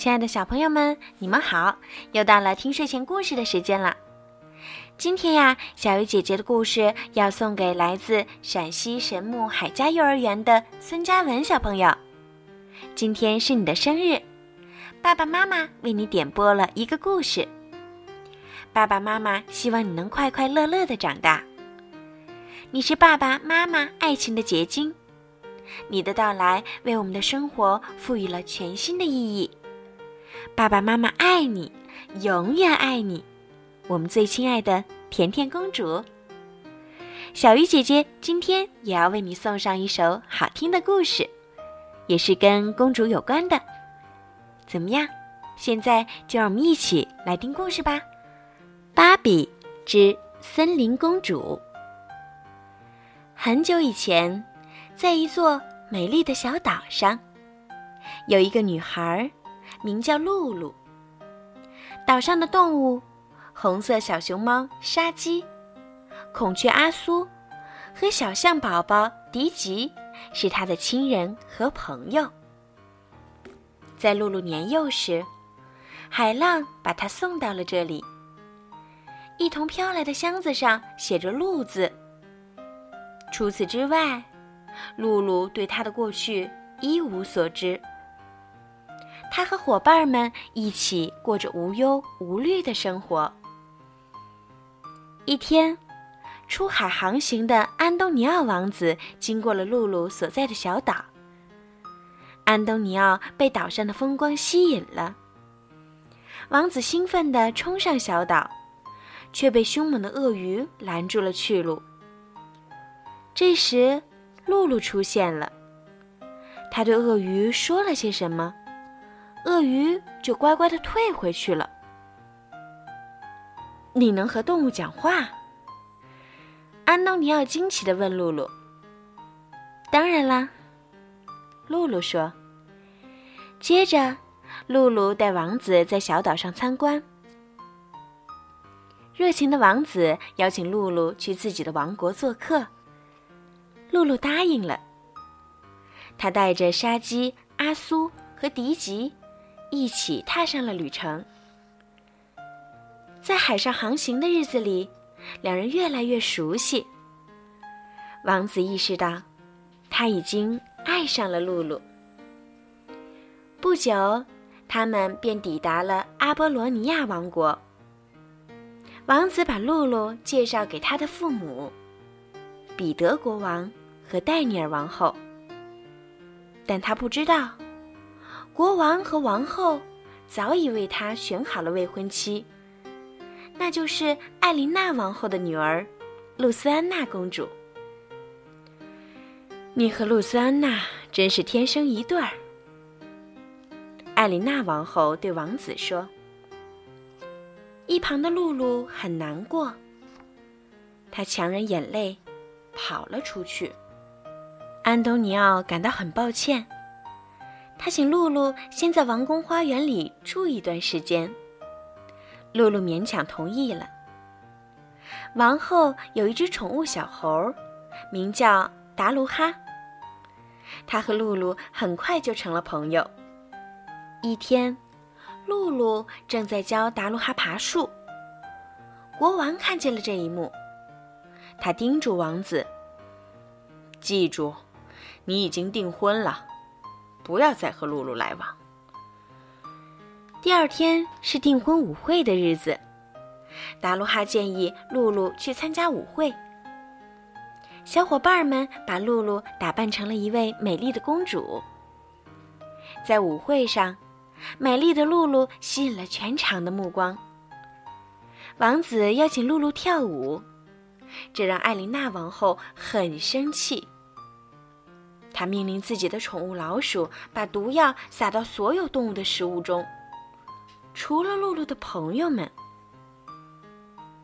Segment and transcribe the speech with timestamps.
[0.00, 1.76] 亲爱的小朋友们，你们好！
[2.12, 3.94] 又到了听睡前故事的时间了。
[4.96, 11.94] 今天呀，小鱼姐姐的故事要送给来自陕西神木海家幼儿园的孙佳文小朋友。
[12.94, 14.18] 今天是你的生日，
[15.02, 17.46] 爸爸妈妈为你点播了一个故事。
[18.72, 21.44] 爸爸妈妈希望你能快快乐乐的长大。
[22.70, 24.94] 你是爸爸妈妈爱情的结晶，
[25.88, 29.50] 你的到来为我们的生活赋予了全新的意义。
[30.60, 31.72] 爸爸妈妈爱你，
[32.20, 33.24] 永远爱你，
[33.88, 36.04] 我们最亲爱的甜甜公主。
[37.32, 41.26] 小鱼姐姐今天也要为你送上一首好听的故事，
[42.08, 43.58] 也是跟公主有关的。
[44.66, 45.08] 怎么样？
[45.56, 47.96] 现在就让我们一起来听故事吧，
[48.92, 49.48] 《芭比
[49.86, 51.58] 之森林公主》。
[53.34, 54.44] 很久以前，
[54.94, 57.18] 在一座美丽的小岛上，
[58.28, 59.30] 有一个女孩。
[59.82, 60.74] 名叫露露。
[62.06, 63.02] 岛上的动物，
[63.54, 65.44] 红色小熊猫沙鸡、
[66.32, 67.26] 孔雀阿苏
[67.94, 69.92] 和小象宝宝迪吉
[70.32, 72.28] 是他的亲人和朋友。
[73.96, 75.24] 在露露年幼时，
[76.08, 78.02] 海浪把她送到了这里。
[79.38, 81.90] 一同飘来的箱子上写着“露”字。
[83.32, 84.22] 除此之外，
[84.96, 87.80] 露露对她的过去一无所知。
[89.40, 93.32] 他和伙伴们一起过着无忧无虑的生活。
[95.24, 95.78] 一天，
[96.46, 100.94] 出海航行的安东尼奥王子经过了露露所在的小岛。
[102.44, 105.16] 安东尼奥被岛上的风光吸引了，
[106.50, 108.50] 王子兴奋地冲上小岛，
[109.32, 111.80] 却被凶猛的鳄鱼拦住了去路。
[113.34, 114.02] 这时，
[114.44, 115.50] 露露出现了，
[116.70, 118.54] 他对鳄鱼说了些什么？
[119.44, 121.68] 鳄鱼就乖乖的退回去了。
[123.92, 125.28] 你能和动物讲话？
[126.84, 128.48] 安东尼奥惊奇的问露露。
[129.90, 130.48] 当然啦，
[131.66, 132.32] 露露说。
[133.58, 134.16] 接着，
[134.66, 137.02] 露露带王子在小岛上参观。
[139.14, 142.66] 热情的王子邀请露露去自己的王国做客。
[143.90, 144.80] 露露答应了。
[146.16, 149.12] 他带着沙鸡、阿苏和迪吉。
[149.70, 151.24] 一起踏上了旅程。
[153.22, 154.88] 在海上航行的日子里，
[155.42, 156.84] 两人越来越熟悉。
[158.24, 159.20] 王子意识到，
[159.88, 161.80] 他已经爱上了露露。
[163.60, 164.24] 不久，
[164.68, 167.56] 他们便抵达了阿波罗尼亚王国。
[169.06, 171.70] 王子把露露介绍给他的父母——
[172.76, 173.70] 彼得国王
[174.08, 175.14] 和戴尼尔王后，
[176.66, 177.50] 但他不知道。
[178.60, 179.80] 国王和王后
[180.28, 182.44] 早已为他选好了未婚妻，
[183.54, 185.86] 那就是艾琳娜王后的女儿，
[186.36, 187.48] 露丝安娜公主。
[189.72, 192.32] 你和露丝安娜真是天生一对儿。
[194.14, 196.06] 艾琳娜王后对王子说。
[197.86, 199.72] 一旁的露露很难过，
[201.10, 202.18] 她强忍眼泪，
[202.74, 203.72] 跑了出去。
[204.84, 206.66] 安东尼奥感到很抱歉。
[207.82, 211.32] 他请露露先在王宫花园里住一段时间。
[212.52, 213.88] 露露勉强同意了。
[215.34, 217.54] 王后有一只宠物小猴，
[218.12, 219.54] 名叫达卢哈。
[220.86, 223.10] 他和露露很快就成了朋友。
[224.22, 224.76] 一天，
[225.46, 227.88] 露露正在教达卢哈爬树。
[229.18, 230.52] 国王看见了这一幕，
[231.58, 232.66] 他叮嘱王子
[234.00, 234.54] ：“记住，
[235.24, 236.44] 你已经订婚了。”
[237.30, 238.48] 不要再和露露来往。
[240.42, 242.76] 第二天是订婚舞会的日子，
[243.80, 246.34] 达鲁哈建议露露去参加舞会。
[247.84, 251.62] 小伙伴们把露露打扮成了一位美丽的公主。
[253.06, 253.96] 在舞会上，
[254.58, 257.16] 美丽的露露吸引了全场的目光。
[258.58, 260.42] 王子邀请露露跳舞，
[261.32, 263.86] 这让艾琳娜王后很生气。
[265.40, 269.82] 他命令自己的宠物老鼠把毒药撒到所有动物的食物中，
[270.92, 272.50] 除了露露的朋友们。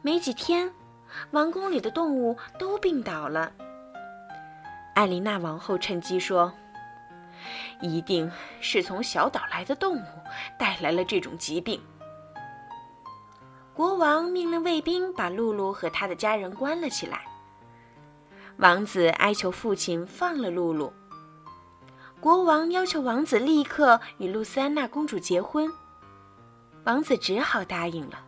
[0.03, 0.71] 没几天，
[1.31, 3.51] 王宫里的动物都病倒了。
[4.95, 6.53] 艾琳娜王后趁机说
[7.81, 8.31] ：“一定
[8.61, 10.05] 是从小岛来的动物
[10.59, 11.81] 带来了这种疾病。”
[13.73, 17.23] 国王命令卫兵把露露和他的家人关了起来。
[18.59, 20.93] 王子哀求父亲放了露露。
[22.27, 25.73] 国王要求王子立刻与露丝安娜公主结婚，
[26.83, 28.19] 王子只好答应了。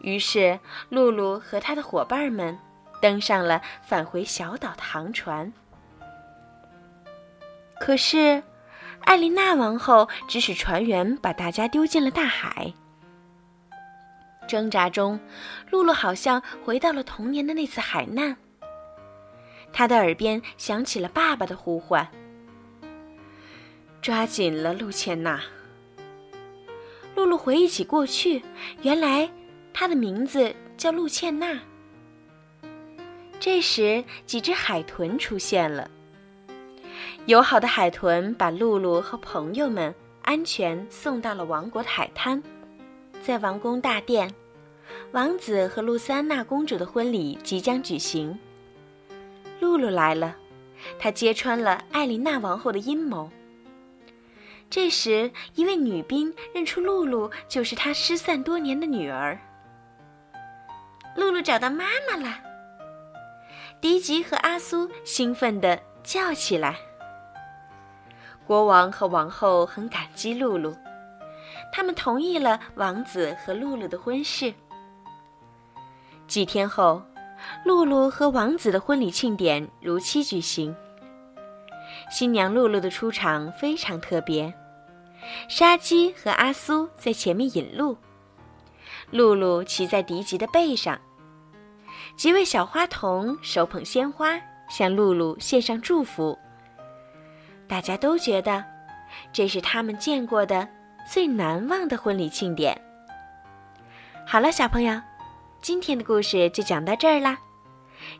[0.00, 0.58] 于是，
[0.88, 2.58] 露露和他的伙伴们
[3.00, 5.52] 登上了返回小岛的航船。
[7.78, 8.42] 可是，
[9.02, 12.74] 艾琳娜王后指使船员把大家丢进了大海。
[14.48, 15.20] 挣扎中，
[15.70, 18.36] 露露好像回到了童年的那次海难。
[19.72, 22.04] 她的耳边响起了爸爸的呼唤
[24.00, 25.42] ：“抓紧了，露茜娜。”
[27.14, 28.42] 露露回忆起过去，
[28.82, 29.30] 原来
[29.72, 31.58] 她的名字叫露茜娜。
[33.40, 35.90] 这时，几只海豚出现了。
[37.26, 42.42] 友好的海豚把露露和朋友们安全送到了王国的海滩。
[43.22, 44.32] 在王宫大殿，
[45.12, 48.38] 王子和露丝安娜公主的婚礼即将举行。
[49.58, 50.36] 露露来了，
[50.98, 53.30] 她揭穿了艾琳娜王后的阴谋。
[54.68, 59.38] 这时，一位女兵认出露露就是她失散多年的女儿。
[61.16, 62.34] 露露找到妈妈了！
[63.80, 66.76] 迪吉和阿苏兴奋地叫起来。
[68.46, 70.76] 国王和王后很感激露露，
[71.72, 74.52] 他们同意了王子和露露的婚事。
[76.26, 77.02] 几天后，
[77.64, 80.76] 露露和王子的婚礼庆典如期举行。
[82.10, 84.52] 新娘露露的出场非常特别，
[85.48, 87.96] 沙鸡和阿苏在前面引路，
[89.10, 90.98] 露露骑在迪吉的背上，
[92.16, 96.38] 几位小花童手捧鲜花向露露献上祝福。
[97.68, 98.64] 大家都觉得，
[99.32, 100.68] 这是他们见过的
[101.10, 102.80] 最难忘的婚礼庆典。
[104.24, 105.00] 好了，小朋友，
[105.60, 107.36] 今天的故事就讲到这儿啦。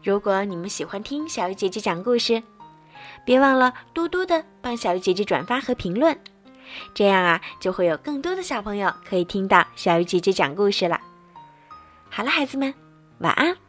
[0.02, 2.42] 如果你们喜欢听小鱼姐姐讲故事，
[3.24, 6.18] 别忘了多多的帮小鱼姐姐转发和评论，
[6.94, 11.00] 这样啊，就会有更多的小朋友可以听到小鱼姐姐讲故事了。
[12.08, 12.72] 好了，孩子们，
[13.18, 13.65] 晚安。